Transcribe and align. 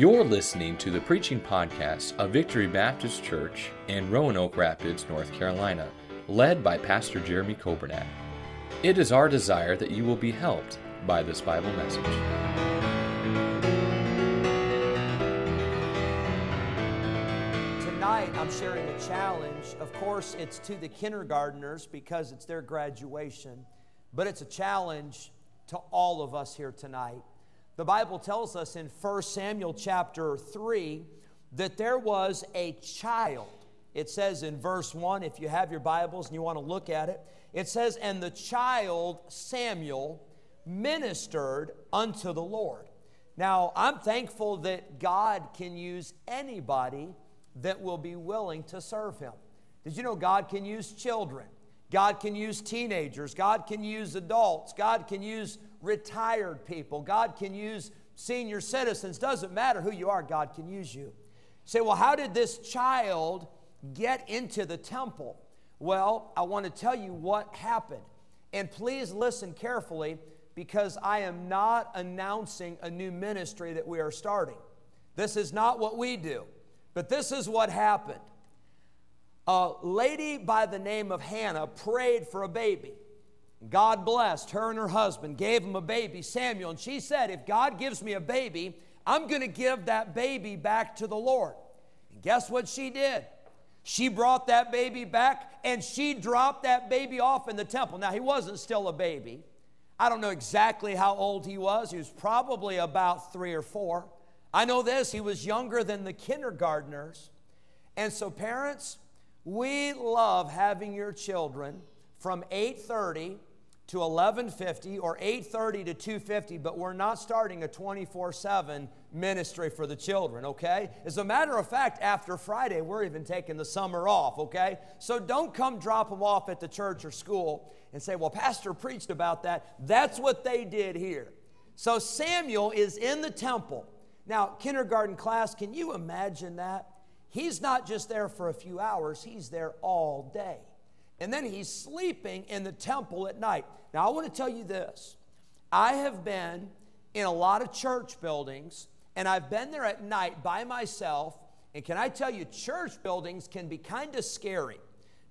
You're 0.00 0.24
listening 0.24 0.78
to 0.78 0.90
the 0.90 1.02
preaching 1.02 1.38
podcast 1.38 2.16
of 2.16 2.30
Victory 2.30 2.66
Baptist 2.66 3.22
Church 3.22 3.68
in 3.86 4.10
Roanoke 4.10 4.56
Rapids, 4.56 5.04
North 5.10 5.30
Carolina, 5.30 5.90
led 6.26 6.64
by 6.64 6.78
Pastor 6.78 7.20
Jeremy 7.20 7.54
Coburnack. 7.54 8.06
It 8.82 8.96
is 8.96 9.12
our 9.12 9.28
desire 9.28 9.76
that 9.76 9.90
you 9.90 10.04
will 10.04 10.16
be 10.16 10.30
helped 10.30 10.78
by 11.06 11.22
this 11.22 11.42
Bible 11.42 11.70
message. 11.74 12.02
Tonight, 17.84 18.30
I'm 18.36 18.50
sharing 18.50 18.88
a 18.88 19.00
challenge. 19.00 19.76
Of 19.80 19.92
course, 19.92 20.34
it's 20.38 20.60
to 20.60 20.76
the 20.76 20.88
kindergarteners 20.88 21.86
because 21.92 22.32
it's 22.32 22.46
their 22.46 22.62
graduation, 22.62 23.66
but 24.14 24.26
it's 24.26 24.40
a 24.40 24.46
challenge 24.46 25.30
to 25.66 25.76
all 25.90 26.22
of 26.22 26.34
us 26.34 26.56
here 26.56 26.72
tonight. 26.72 27.20
The 27.80 27.86
Bible 27.86 28.18
tells 28.18 28.56
us 28.56 28.76
in 28.76 28.90
1 29.00 29.22
Samuel 29.22 29.72
chapter 29.72 30.36
3 30.36 31.02
that 31.52 31.78
there 31.78 31.96
was 31.96 32.44
a 32.54 32.72
child. 32.72 33.64
It 33.94 34.10
says 34.10 34.42
in 34.42 34.60
verse 34.60 34.94
1, 34.94 35.22
if 35.22 35.40
you 35.40 35.48
have 35.48 35.70
your 35.70 35.80
Bibles 35.80 36.26
and 36.26 36.34
you 36.34 36.42
want 36.42 36.58
to 36.58 36.62
look 36.62 36.90
at 36.90 37.08
it, 37.08 37.22
it 37.54 37.70
says, 37.70 37.96
And 37.96 38.22
the 38.22 38.28
child 38.28 39.20
Samuel 39.28 40.22
ministered 40.66 41.70
unto 41.90 42.34
the 42.34 42.42
Lord. 42.42 42.84
Now, 43.38 43.72
I'm 43.74 43.98
thankful 44.00 44.58
that 44.58 45.00
God 45.00 45.48
can 45.54 45.74
use 45.78 46.12
anybody 46.28 47.14
that 47.62 47.80
will 47.80 47.96
be 47.96 48.14
willing 48.14 48.62
to 48.64 48.82
serve 48.82 49.18
Him. 49.18 49.32
Did 49.84 49.96
you 49.96 50.02
know 50.02 50.16
God 50.16 50.50
can 50.50 50.66
use 50.66 50.92
children? 50.92 51.46
God 51.90 52.20
can 52.20 52.34
use 52.34 52.60
teenagers. 52.60 53.34
God 53.34 53.66
can 53.66 53.82
use 53.82 54.14
adults. 54.14 54.72
God 54.72 55.08
can 55.08 55.22
use 55.22 55.58
retired 55.82 56.64
people. 56.64 57.00
God 57.00 57.36
can 57.36 57.54
use 57.54 57.90
senior 58.14 58.60
citizens. 58.60 59.18
Doesn't 59.18 59.52
matter 59.52 59.80
who 59.80 59.92
you 59.92 60.08
are, 60.08 60.22
God 60.22 60.54
can 60.54 60.68
use 60.68 60.94
you. 60.94 61.02
you 61.02 61.12
say, 61.64 61.80
well, 61.80 61.96
how 61.96 62.14
did 62.14 62.34
this 62.34 62.58
child 62.58 63.48
get 63.94 64.28
into 64.28 64.64
the 64.64 64.76
temple? 64.76 65.40
Well, 65.78 66.32
I 66.36 66.42
want 66.42 66.66
to 66.66 66.70
tell 66.70 66.94
you 66.94 67.12
what 67.12 67.54
happened. 67.54 68.02
And 68.52 68.70
please 68.70 69.12
listen 69.12 69.52
carefully 69.54 70.18
because 70.54 70.98
I 71.02 71.20
am 71.20 71.48
not 71.48 71.90
announcing 71.94 72.76
a 72.82 72.90
new 72.90 73.10
ministry 73.10 73.72
that 73.72 73.86
we 73.86 74.00
are 74.00 74.10
starting. 74.10 74.58
This 75.16 75.36
is 75.36 75.52
not 75.52 75.78
what 75.78 75.96
we 75.96 76.16
do, 76.16 76.44
but 76.94 77.08
this 77.08 77.32
is 77.32 77.48
what 77.48 77.70
happened. 77.70 78.20
A 79.50 79.72
lady 79.82 80.38
by 80.38 80.66
the 80.66 80.78
name 80.78 81.10
of 81.10 81.20
Hannah 81.20 81.66
prayed 81.66 82.28
for 82.28 82.44
a 82.44 82.48
baby. 82.48 82.92
God 83.68 84.04
blessed 84.04 84.52
her 84.52 84.70
and 84.70 84.78
her 84.78 84.86
husband, 84.86 85.38
gave 85.38 85.64
him 85.64 85.74
a 85.74 85.80
baby, 85.80 86.22
Samuel, 86.22 86.70
and 86.70 86.78
she 86.78 87.00
said, 87.00 87.30
If 87.30 87.46
God 87.46 87.76
gives 87.76 88.00
me 88.00 88.12
a 88.12 88.20
baby, 88.20 88.78
I'm 89.04 89.26
going 89.26 89.40
to 89.40 89.48
give 89.48 89.86
that 89.86 90.14
baby 90.14 90.54
back 90.54 90.94
to 90.96 91.08
the 91.08 91.16
Lord. 91.16 91.54
And 92.12 92.22
guess 92.22 92.48
what 92.48 92.68
she 92.68 92.90
did? 92.90 93.26
She 93.82 94.06
brought 94.06 94.46
that 94.46 94.70
baby 94.70 95.04
back 95.04 95.52
and 95.64 95.82
she 95.82 96.14
dropped 96.14 96.62
that 96.62 96.88
baby 96.88 97.18
off 97.18 97.48
in 97.48 97.56
the 97.56 97.64
temple. 97.64 97.98
Now, 97.98 98.12
he 98.12 98.20
wasn't 98.20 98.60
still 98.60 98.86
a 98.86 98.92
baby. 98.92 99.42
I 99.98 100.08
don't 100.08 100.20
know 100.20 100.30
exactly 100.30 100.94
how 100.94 101.16
old 101.16 101.44
he 101.44 101.58
was. 101.58 101.90
He 101.90 101.98
was 101.98 102.08
probably 102.08 102.76
about 102.76 103.32
three 103.32 103.54
or 103.54 103.62
four. 103.62 104.06
I 104.54 104.64
know 104.64 104.82
this, 104.82 105.10
he 105.10 105.20
was 105.20 105.44
younger 105.44 105.82
than 105.82 106.04
the 106.04 106.12
kindergartners. 106.12 107.30
And 107.96 108.12
so, 108.12 108.30
parents, 108.30 108.98
we 109.44 109.92
love 109.92 110.50
having 110.50 110.92
your 110.92 111.12
children 111.12 111.80
from 112.18 112.44
8:30 112.50 113.38
to 113.90 113.98
1150 113.98 114.98
or 115.00 115.16
830 115.18 115.84
to 115.84 115.94
250 115.94 116.58
but 116.58 116.78
we're 116.78 116.92
not 116.92 117.18
starting 117.18 117.64
a 117.64 117.68
24-7 117.68 118.88
ministry 119.12 119.68
for 119.68 119.84
the 119.84 119.96
children 119.96 120.44
okay? 120.44 120.90
As 121.04 121.18
a 121.18 121.24
matter 121.24 121.58
of 121.58 121.68
fact 121.68 122.00
after 122.00 122.36
friday 122.36 122.82
we're 122.82 123.02
even 123.02 123.24
taking 123.24 123.56
the 123.56 123.64
summer 123.64 124.06
off 124.06 124.38
okay? 124.38 124.78
So 125.00 125.18
don't 125.18 125.52
come 125.52 125.80
drop 125.80 126.10
them 126.10 126.22
off 126.22 126.48
at 126.48 126.60
the 126.60 126.68
church 126.68 127.04
or 127.04 127.10
school 127.10 127.74
and 127.92 128.00
say 128.00 128.14
well 128.14 128.30
pastor 128.30 128.74
preached 128.74 129.10
about 129.10 129.42
that. 129.42 129.74
That's 129.80 130.20
what 130.20 130.44
they 130.44 130.64
did 130.64 130.94
here. 130.94 131.32
So 131.74 131.98
samuel 131.98 132.70
is 132.70 132.96
in 132.96 133.22
the 133.22 133.30
temple. 133.30 133.88
Now 134.24 134.54
kindergarten 134.60 135.16
class 135.16 135.54
can 135.54 135.74
you 135.74 135.94
imagine 135.94 136.56
that 136.56 136.86
he's 137.30 137.60
not 137.60 137.86
just 137.86 138.08
there 138.08 138.28
for 138.28 138.48
a 138.48 138.54
few 138.54 138.78
hours 138.78 139.22
he's 139.22 139.48
there 139.48 139.72
all 139.82 140.30
day 140.34 140.58
and 141.20 141.32
then 141.32 141.44
he's 141.44 141.68
sleeping 141.68 142.44
in 142.48 142.64
the 142.64 142.72
temple 142.72 143.28
at 143.28 143.38
night. 143.38 143.66
Now, 143.92 144.08
I 144.08 144.10
want 144.10 144.26
to 144.26 144.32
tell 144.32 144.48
you 144.48 144.64
this 144.64 145.16
I 145.70 145.92
have 145.94 146.24
been 146.24 146.68
in 147.12 147.26
a 147.26 147.32
lot 147.32 147.62
of 147.62 147.72
church 147.72 148.20
buildings, 148.20 148.88
and 149.14 149.28
I've 149.28 149.50
been 149.50 149.70
there 149.70 149.84
at 149.84 150.02
night 150.02 150.42
by 150.42 150.64
myself. 150.64 151.36
And 151.74 151.84
can 151.84 151.96
I 151.96 152.08
tell 152.08 152.30
you, 152.30 152.46
church 152.46 153.00
buildings 153.02 153.46
can 153.46 153.68
be 153.68 153.78
kind 153.78 154.16
of 154.16 154.24
scary 154.24 154.80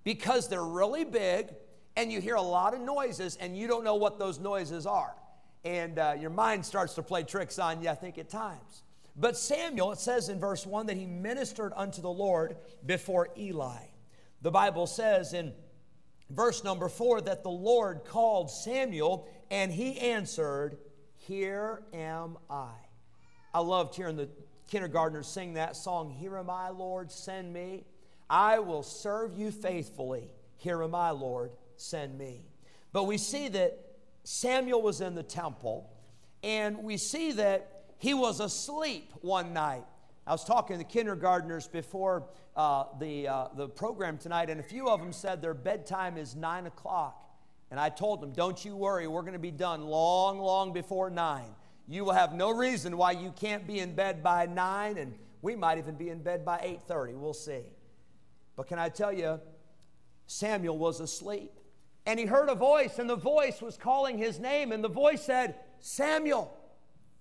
because 0.05 0.47
they're 0.47 0.63
really 0.63 1.03
big 1.03 1.49
and 1.97 2.09
you 2.09 2.21
hear 2.21 2.35
a 2.35 2.41
lot 2.41 2.73
of 2.73 2.79
noises 2.79 3.35
and 3.41 3.57
you 3.57 3.67
don't 3.67 3.83
know 3.83 3.95
what 3.95 4.19
those 4.19 4.39
noises 4.39 4.85
are. 4.85 5.13
And 5.65 5.99
uh, 5.99 6.15
your 6.17 6.29
mind 6.29 6.65
starts 6.65 6.93
to 6.93 7.03
play 7.03 7.23
tricks 7.23 7.59
on 7.59 7.81
you, 7.81 7.89
I 7.89 7.95
think, 7.95 8.17
at 8.17 8.29
times. 8.29 8.83
But 9.15 9.37
Samuel, 9.37 9.91
it 9.91 9.99
says 9.99 10.29
in 10.29 10.39
verse 10.39 10.65
1 10.65 10.87
that 10.87 10.97
he 10.97 11.05
ministered 11.05 11.73
unto 11.75 12.01
the 12.01 12.11
Lord 12.11 12.57
before 12.85 13.29
Eli. 13.37 13.83
The 14.41 14.51
Bible 14.51 14.87
says 14.87 15.33
in 15.33 15.53
verse 16.29 16.63
number 16.63 16.87
four 16.87 17.19
that 17.21 17.43
the 17.43 17.49
Lord 17.49 18.05
called 18.05 18.49
Samuel 18.49 19.27
and 19.51 19.71
he 19.71 19.99
answered, 19.99 20.77
Here 21.17 21.83
am 21.93 22.37
I. 22.49 22.71
I 23.53 23.59
loved 23.59 23.95
hearing 23.95 24.15
the 24.15 24.29
kindergartners 24.69 25.27
sing 25.27 25.55
that 25.55 25.75
song, 25.75 26.09
Here 26.11 26.37
am 26.37 26.49
I, 26.49 26.69
Lord, 26.69 27.11
send 27.11 27.51
me. 27.51 27.85
I 28.29 28.59
will 28.59 28.83
serve 28.83 29.33
you 29.33 29.51
faithfully. 29.51 30.29
Here 30.57 30.83
am 30.83 30.93
I, 30.93 31.11
Lord, 31.11 31.51
send 31.77 32.17
me. 32.17 32.43
But 32.91 33.05
we 33.05 33.17
see 33.17 33.47
that 33.49 33.79
Samuel 34.23 34.81
was 34.81 35.01
in 35.01 35.15
the 35.15 35.23
temple, 35.23 35.89
and 36.43 36.83
we 36.83 36.97
see 36.97 37.31
that 37.33 37.78
he 37.99 38.13
was 38.13 38.39
asleep 38.39 39.13
one 39.21 39.53
night. 39.53 39.83
I 40.25 40.31
was 40.31 40.43
talking 40.43 40.77
to 40.77 40.83
kindergartners 40.83 41.67
before 41.67 42.23
uh, 42.55 42.85
the, 42.99 43.27
uh, 43.27 43.47
the 43.55 43.67
program 43.67 44.17
tonight, 44.17 44.49
and 44.49 44.59
a 44.59 44.63
few 44.63 44.87
of 44.87 44.99
them 44.99 45.11
said 45.11 45.41
their 45.41 45.53
bedtime 45.53 46.17
is 46.17 46.35
9 46.35 46.67
o'clock. 46.67 47.25
And 47.71 47.79
I 47.79 47.89
told 47.89 48.21
them, 48.21 48.31
don't 48.31 48.63
you 48.63 48.75
worry, 48.75 49.07
we're 49.07 49.21
going 49.21 49.33
to 49.33 49.39
be 49.39 49.51
done 49.51 49.85
long, 49.85 50.39
long 50.39 50.73
before 50.73 51.09
9. 51.09 51.43
You 51.87 52.05
will 52.05 52.13
have 52.13 52.33
no 52.33 52.51
reason 52.51 52.97
why 52.97 53.11
you 53.11 53.31
can't 53.31 53.67
be 53.67 53.79
in 53.79 53.95
bed 53.95 54.23
by 54.23 54.45
9, 54.45 54.97
and 54.97 55.13
we 55.41 55.55
might 55.55 55.77
even 55.77 55.95
be 55.95 56.09
in 56.09 56.21
bed 56.21 56.45
by 56.45 56.79
8.30. 56.87 57.15
We'll 57.15 57.33
see. 57.33 57.63
But 58.55 58.67
can 58.67 58.79
I 58.79 58.89
tell 58.89 59.11
you, 59.11 59.39
Samuel 60.27 60.77
was 60.77 60.99
asleep. 60.99 61.51
And 62.05 62.19
he 62.19 62.25
heard 62.25 62.49
a 62.49 62.55
voice, 62.55 62.97
and 62.97 63.09
the 63.09 63.15
voice 63.15 63.61
was 63.61 63.77
calling 63.77 64.17
his 64.17 64.39
name, 64.39 64.71
and 64.71 64.83
the 64.83 64.89
voice 64.89 65.23
said, 65.23 65.55
Samuel, 65.79 66.55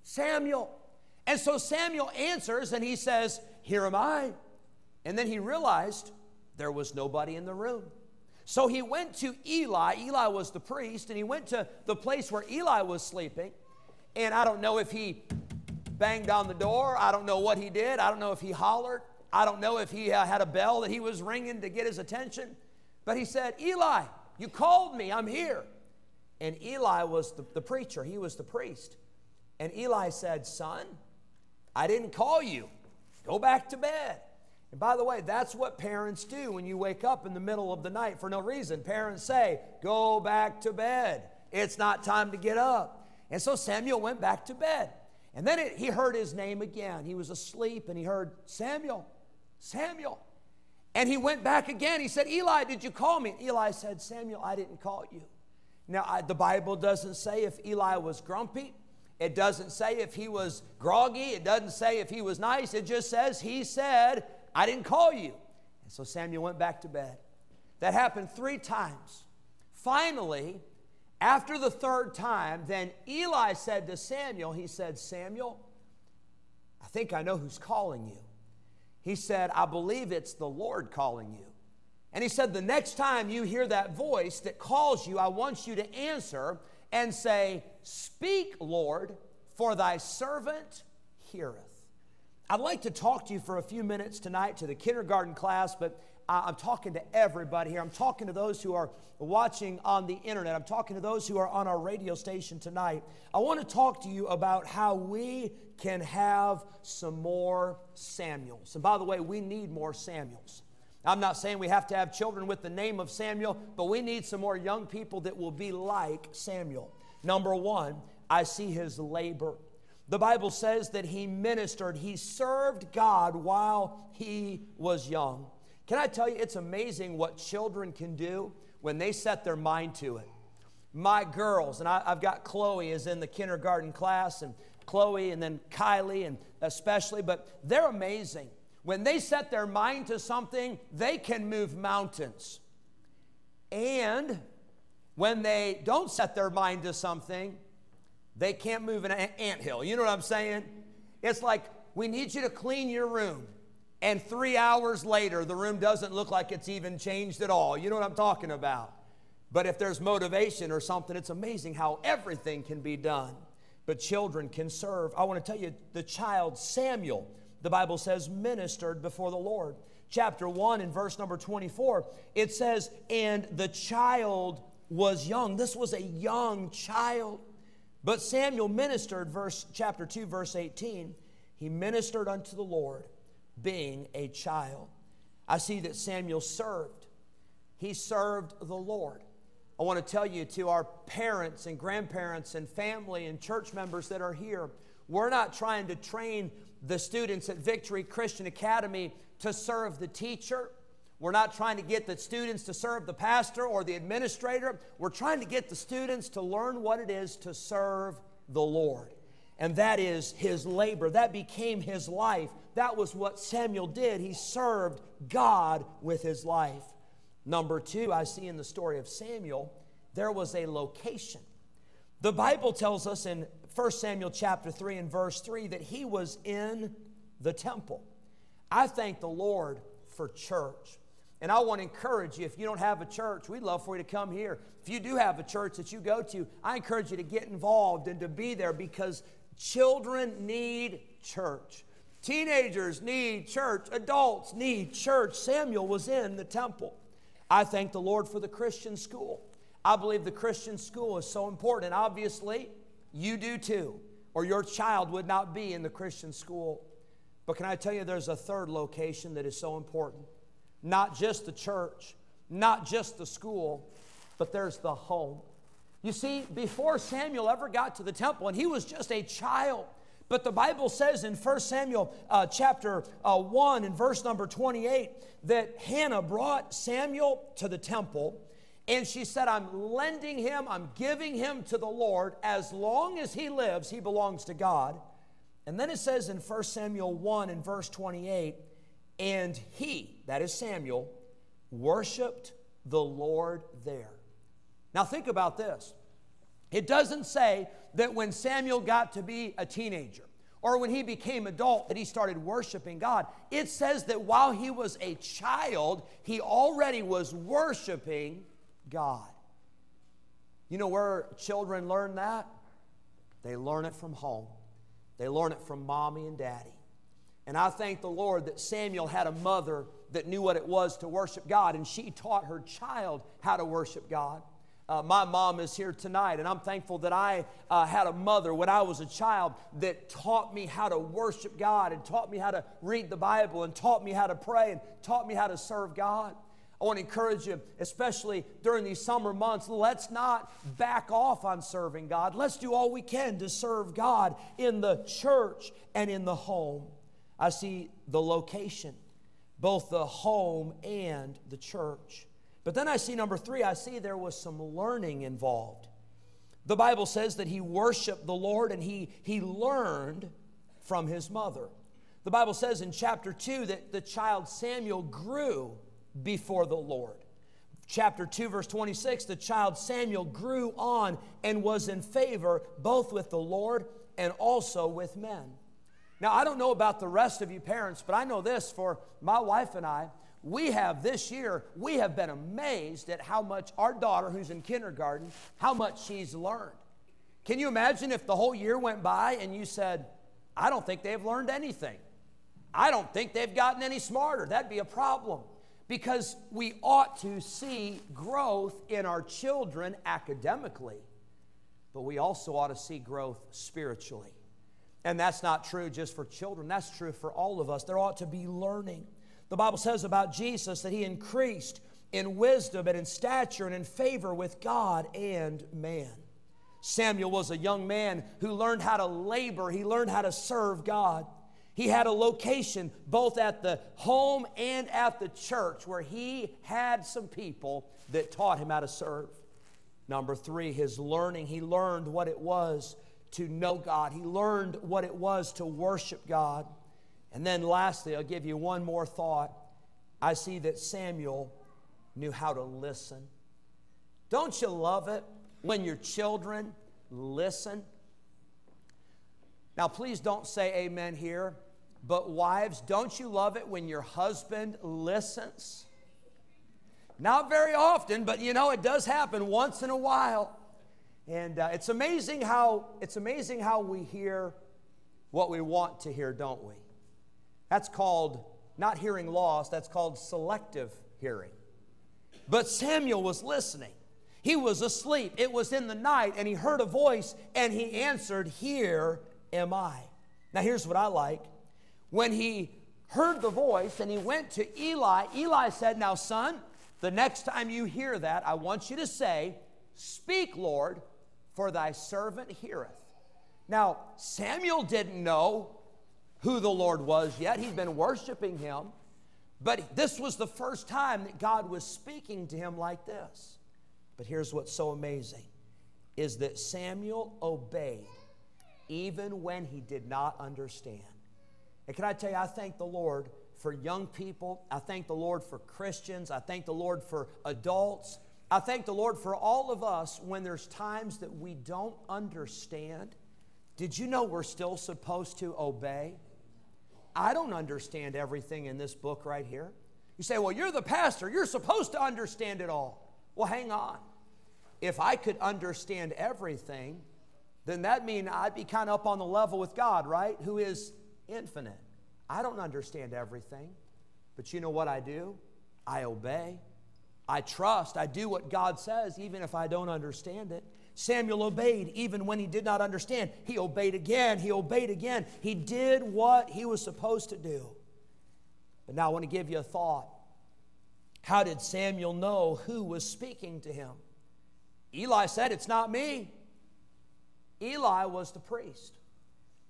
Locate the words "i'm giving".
280.67-281.35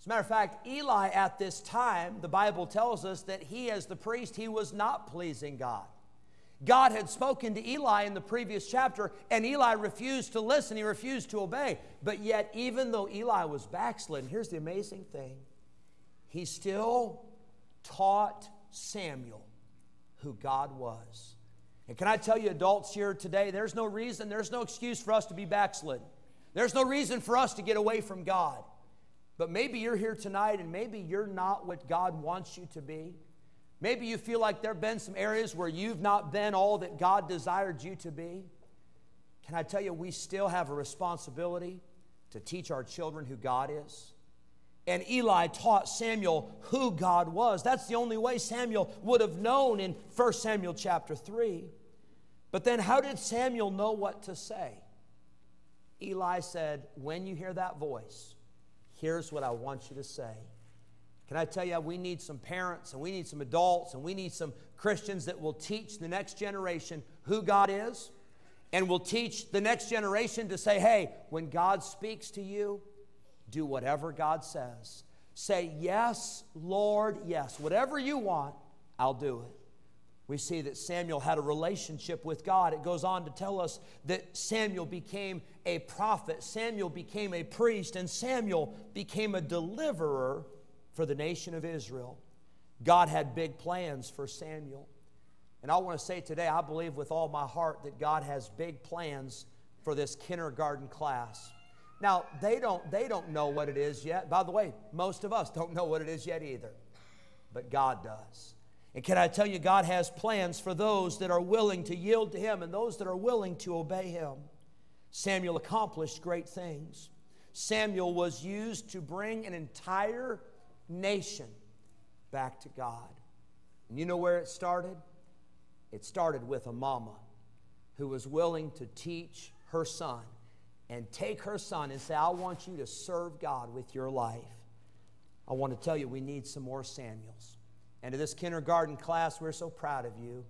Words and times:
Matter 0.09 0.21
of 0.21 0.27
fact, 0.27 0.67
Eli 0.67 1.09
at 1.09 1.39
this 1.39 1.61
time, 1.61 2.17
the 2.23 2.29
Bible 2.29 2.67
tells 2.67 3.05
us 3.05 3.21
that 3.25 3.43
he, 3.43 3.71
as 3.71 3.85
the 3.85 3.95
priest, 3.95 4.37
he 4.37 4.49
was 4.49 4.73
not 4.73 5.13
pleasing 5.13 5.59
God. 5.59 5.85
God 6.65 6.93
had 6.93 7.11
spoken 7.11 7.55
to 7.55 7.69
Eli 7.69 8.05
in 8.05 8.15
the 8.15 8.21
previous 8.23 8.67
chapter, 8.67 9.13
and 9.31 9.45
Eli 9.45 9.73
refused 9.73 10.33
to 10.33 10.41
listen. 10.41 10.79
He 10.79 10.83
refused 10.83 11.29
to 11.31 11.43
obey. 11.43 11.79
But 12.03 12.21
yet, 12.21 12.51
even 12.55 12.91
though 12.91 13.07
Eli 13.11 13.45
was 13.45 13.67
backslidden, 13.67 14.31
here's 14.31 14.49
the 14.49 14.57
amazing 14.57 15.05
thing 15.13 15.37
he 16.29 16.47
still 16.47 17.21
taught 17.85 18.49
Samuel 18.71 19.45
who 20.23 20.33
God 20.43 20.73
was. 20.73 21.37
And 21.87 21.99
can 21.99 22.09
I 22.09 22.17
tell 22.17 22.39
you, 22.39 22.49
adults 22.49 22.95
here 22.95 23.13
today, 23.13 23.51
there's 23.51 23.75
no 23.75 23.85
reason, 23.85 24.31
there's 24.31 24.51
no 24.51 24.63
excuse 24.63 25.03
for 25.03 25.13
us 25.13 25.27
to 25.27 25.35
be 25.35 25.45
backslidden. 25.45 26.07
There's 26.55 26.75
no 26.75 26.83
reason 26.83 27.21
for 27.21 27.37
us 27.37 27.53
to 27.55 27.63
get 27.63 27.77
away 27.77 28.01
from 28.01 28.25
God. 28.25 28.65
But 29.39 29.51
maybe 29.51 29.79
you're 29.79 29.97
here 29.97 30.17
tonight 30.17 30.59
and 30.61 30.71
maybe 30.71 30.99
you're 30.99 31.29
not 31.29 31.67
what 31.67 31.89
God 31.89 32.21
wants 32.21 32.59
you 32.59 32.69
to 32.75 32.83
be. 32.83 33.15
Maybe 33.81 34.07
you 34.07 34.19
feel 34.19 34.41
like 34.41 34.61
there 34.61 34.73
have 34.73 34.81
been 34.81 34.99
some 34.99 35.15
areas 35.17 35.55
where 35.55 35.69
you've 35.69 36.01
not 36.01 36.33
been 36.33 36.55
all 36.55 36.79
that 36.79 36.99
God 36.99 37.29
desired 37.29 37.83
you 37.83 37.95
to 37.97 38.11
be. 38.11 38.45
Can 39.47 39.55
I 39.55 39.63
tell 39.63 39.81
you, 39.81 39.95
we 39.95 40.11
still 40.11 40.49
have 40.49 40.69
a 40.69 40.75
responsibility 40.75 41.81
to 42.31 42.41
teach 42.41 42.73
our 42.73 42.83
children 42.83 43.25
who 43.25 43.37
God 43.37 43.71
is. 43.73 44.13
And 44.89 45.09
Eli 45.09 45.47
taught 45.47 45.89
Samuel 45.89 46.51
who 46.63 46.91
God 46.91 47.29
was. 47.29 47.63
That's 47.63 47.87
the 47.87 47.95
only 47.95 48.17
way 48.17 48.39
Samuel 48.39 48.93
would 49.03 49.21
have 49.21 49.37
known 49.37 49.81
in 49.81 49.95
1 50.17 50.33
Samuel 50.33 50.75
chapter 50.75 51.15
3. 51.15 51.65
But 52.51 52.65
then, 52.65 52.79
how 52.79 53.01
did 53.01 53.19
Samuel 53.19 53.71
know 53.71 53.93
what 53.93 54.25
to 54.25 54.35
say? 54.35 54.73
Eli 56.03 56.41
said, 56.41 56.87
When 56.95 57.27
you 57.27 57.35
hear 57.35 57.53
that 57.53 57.79
voice, 57.79 58.35
here's 59.01 59.33
what 59.33 59.43
I 59.43 59.51
want 59.51 59.91
you 59.91 59.97
to 59.97 60.05
say. 60.05 60.33
Can 61.29 61.37
I 61.37 61.45
tell 61.45 61.65
you, 61.65 61.79
we 61.81 61.99
need 61.99 62.21
some 62.23 62.39
parents 62.39 62.93
and 62.93 63.03
we 63.03 63.11
need 63.11 63.27
some 63.27 63.41
adults 63.41 63.95
and 63.95 64.03
we 64.03 64.15
need 64.15 64.33
some 64.33 64.53
Christians 64.77 65.27
that 65.27 65.41
will 65.41 65.53
teach 65.53 65.99
the 65.99 66.09
next 66.09 66.39
generation 66.39 67.03
who 67.23 67.43
God 67.43 67.69
is 67.71 68.11
and 68.73 68.89
will 68.89 69.01
teach 69.01 69.51
the 69.51 69.61
next 69.61 69.91
generation 69.91 70.49
to 70.49 70.59
say, 70.59 70.79
hey, 70.79 71.11
when 71.31 71.51
God 71.51 71.83
speaks 71.83 72.31
to 72.33 72.43
you, 72.43 72.81
do 73.51 73.67
whatever 73.67 74.13
God 74.13 74.45
says. 74.45 75.05
Say, 75.35 75.73
yes, 75.79 76.45
Lord, 76.55 77.19
yes. 77.27 77.61
Whatever 77.61 77.99
you 77.99 78.19
want, 78.19 78.55
I'll 78.99 79.15
do 79.15 79.45
it 79.47 79.58
we 80.29 80.37
see 80.37 80.61
that 80.61 80.77
Samuel 80.77 81.21
had 81.21 81.39
a 81.39 81.41
relationship 81.41 82.23
with 82.25 82.45
God. 82.45 82.75
It 82.75 82.83
goes 82.83 83.03
on 83.03 83.25
to 83.25 83.31
tell 83.31 83.61
us 83.61 83.81
that 84.05 84.37
Samuel 84.37 84.85
became 84.85 85.41
a 85.65 85.79
prophet, 85.81 86.43
Samuel 86.43 86.91
became 86.91 87.33
a 87.33 87.43
priest, 87.43 87.97
and 87.97 88.09
Samuel 88.09 88.77
became 88.93 89.35
a 89.35 89.41
deliverer 89.41 90.45
for 90.93 91.07
the 91.07 91.15
nation 91.15 91.55
of 91.55 91.65
Israel. 91.65 92.19
God 92.85 93.09
had 93.09 93.35
big 93.35 93.59
plans 93.59 94.11
for 94.11 94.27
Samuel. 94.27 94.87
And 95.63 95.73
I 95.73 95.79
want 95.79 95.99
to 95.99 96.05
say 96.05 96.21
today, 96.21 96.47
I 96.47 96.61
believe 96.61 96.95
with 96.95 97.11
all 97.11 97.29
my 97.29 97.47
heart 97.47 97.83
that 97.85 97.99
God 97.99 98.23
has 98.23 98.51
big 98.51 98.83
plans 98.83 99.47
for 99.83 99.95
this 99.95 100.15
kindergarten 100.15 100.89
class. 100.89 101.51
Now, 102.01 102.27
they 102.41 102.61
don't, 102.61 102.89
they 102.91 103.09
don't 103.09 103.31
know 103.31 103.49
what 103.49 103.69
it 103.69 103.77
is 103.77 104.05
yet. 104.05 104.31
By 104.31 104.43
the 104.43 104.53
way, 104.53 104.73
most 104.93 105.25
of 105.25 105.33
us 105.33 105.51
don't 105.51 105.73
know 105.75 105.85
what 105.85 106.03
it 106.03 106.09
is 106.09 106.27
yet 106.27 106.43
either. 106.43 106.71
But 107.53 107.71
God 107.71 108.05
does. 108.05 108.55
And 108.99 109.05
can 109.05 109.17
I 109.17 109.29
tell 109.29 109.47
you, 109.47 109.61
God 109.61 109.85
has 109.85 110.11
plans 110.11 110.59
for 110.59 110.75
those 110.75 111.21
that 111.21 111.31
are 111.31 111.41
willing 111.41 111.85
to 111.85 111.95
yield 111.95 112.33
to 112.33 112.39
Him 112.41 112.65
and 112.65 112.75
those 112.75 112.97
that 112.97 113.07
are 113.07 113.17
willing 113.17 113.55
to 113.59 113.77
obey 113.77 114.09
Him. 114.09 114.33
Samuel 115.13 115.57
accomplished 115.57 116.21
great 116.21 116.49
things. 116.49 117.09
Samuel 117.53 118.13
was 118.13 118.45
used 118.45 118.91
to 118.91 119.01
bring 119.01 119.47
an 119.47 119.55
entire 119.55 120.41
nation 120.89 121.47
back 122.33 122.59
to 122.63 122.69
God. 122.71 123.09
And 123.89 124.01
you 124.01 124.05
know 124.05 124.17
where 124.17 124.39
it 124.39 124.49
started? 124.49 124.97
It 125.93 126.05
started 126.05 126.43
with 126.43 126.67
a 126.67 126.73
mama 126.73 127.15
who 127.99 128.09
was 128.09 128.27
willing 128.27 128.73
to 128.73 128.87
teach 128.97 129.53
her 129.67 129.85
son 129.85 130.23
and 130.91 131.09
take 131.13 131.43
her 131.43 131.57
son 131.57 131.93
and 131.93 132.01
say, 132.01 132.17
I 132.17 132.31
want 132.31 132.67
you 132.67 132.77
to 132.79 132.87
serve 132.89 133.39
God 133.39 133.73
with 133.73 133.95
your 133.95 134.11
life. 134.11 134.43
I 135.47 135.53
want 135.53 135.73
to 135.73 135.81
tell 135.81 135.97
you, 135.97 136.09
we 136.09 136.21
need 136.21 136.49
some 136.49 136.65
more 136.65 136.83
Samuels. 136.83 137.58
And 138.03 138.13
to 138.13 138.19
this 138.19 138.35
kindergarten 138.35 138.97
class, 138.97 139.41
we're 139.41 139.53
so 139.53 139.69
proud 139.69 140.07
of 140.07 140.13
you. 140.19 140.45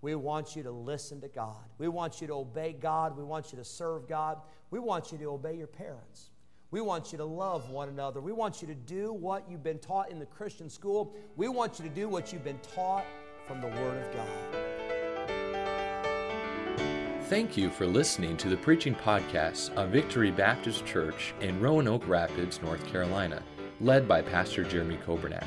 We 0.00 0.14
want 0.14 0.54
you 0.54 0.62
to 0.64 0.70
listen 0.70 1.20
to 1.22 1.28
God. 1.28 1.64
We 1.78 1.88
want 1.88 2.20
you 2.20 2.26
to 2.26 2.34
obey 2.34 2.74
God. 2.78 3.16
We 3.16 3.24
want 3.24 3.52
you 3.52 3.58
to 3.58 3.64
serve 3.64 4.06
God. 4.08 4.38
We 4.70 4.78
want 4.78 5.12
you 5.12 5.18
to 5.18 5.26
obey 5.26 5.56
your 5.56 5.66
parents. 5.66 6.30
We 6.70 6.80
want 6.80 7.12
you 7.12 7.18
to 7.18 7.24
love 7.24 7.70
one 7.70 7.88
another. 7.88 8.20
We 8.20 8.32
want 8.32 8.60
you 8.60 8.68
to 8.68 8.74
do 8.74 9.12
what 9.12 9.48
you've 9.48 9.62
been 9.62 9.78
taught 9.78 10.10
in 10.10 10.18
the 10.18 10.26
Christian 10.26 10.68
school. 10.68 11.14
We 11.36 11.48
want 11.48 11.78
you 11.78 11.88
to 11.88 11.94
do 11.94 12.08
what 12.08 12.32
you've 12.32 12.44
been 12.44 12.58
taught 12.74 13.04
from 13.46 13.60
the 13.60 13.68
Word 13.68 14.04
of 14.04 14.12
God. 14.14 14.28
Thank 17.28 17.56
you 17.56 17.70
for 17.70 17.86
listening 17.86 18.36
to 18.38 18.48
the 18.48 18.56
preaching 18.56 18.94
podcast 18.94 19.72
of 19.76 19.90
Victory 19.90 20.30
Baptist 20.30 20.84
Church 20.84 21.32
in 21.40 21.60
Roanoke 21.60 22.06
Rapids, 22.06 22.60
North 22.60 22.86
Carolina, 22.86 23.42
led 23.80 24.06
by 24.06 24.20
Pastor 24.20 24.62
Jeremy 24.64 24.98
Coburnett. 25.06 25.46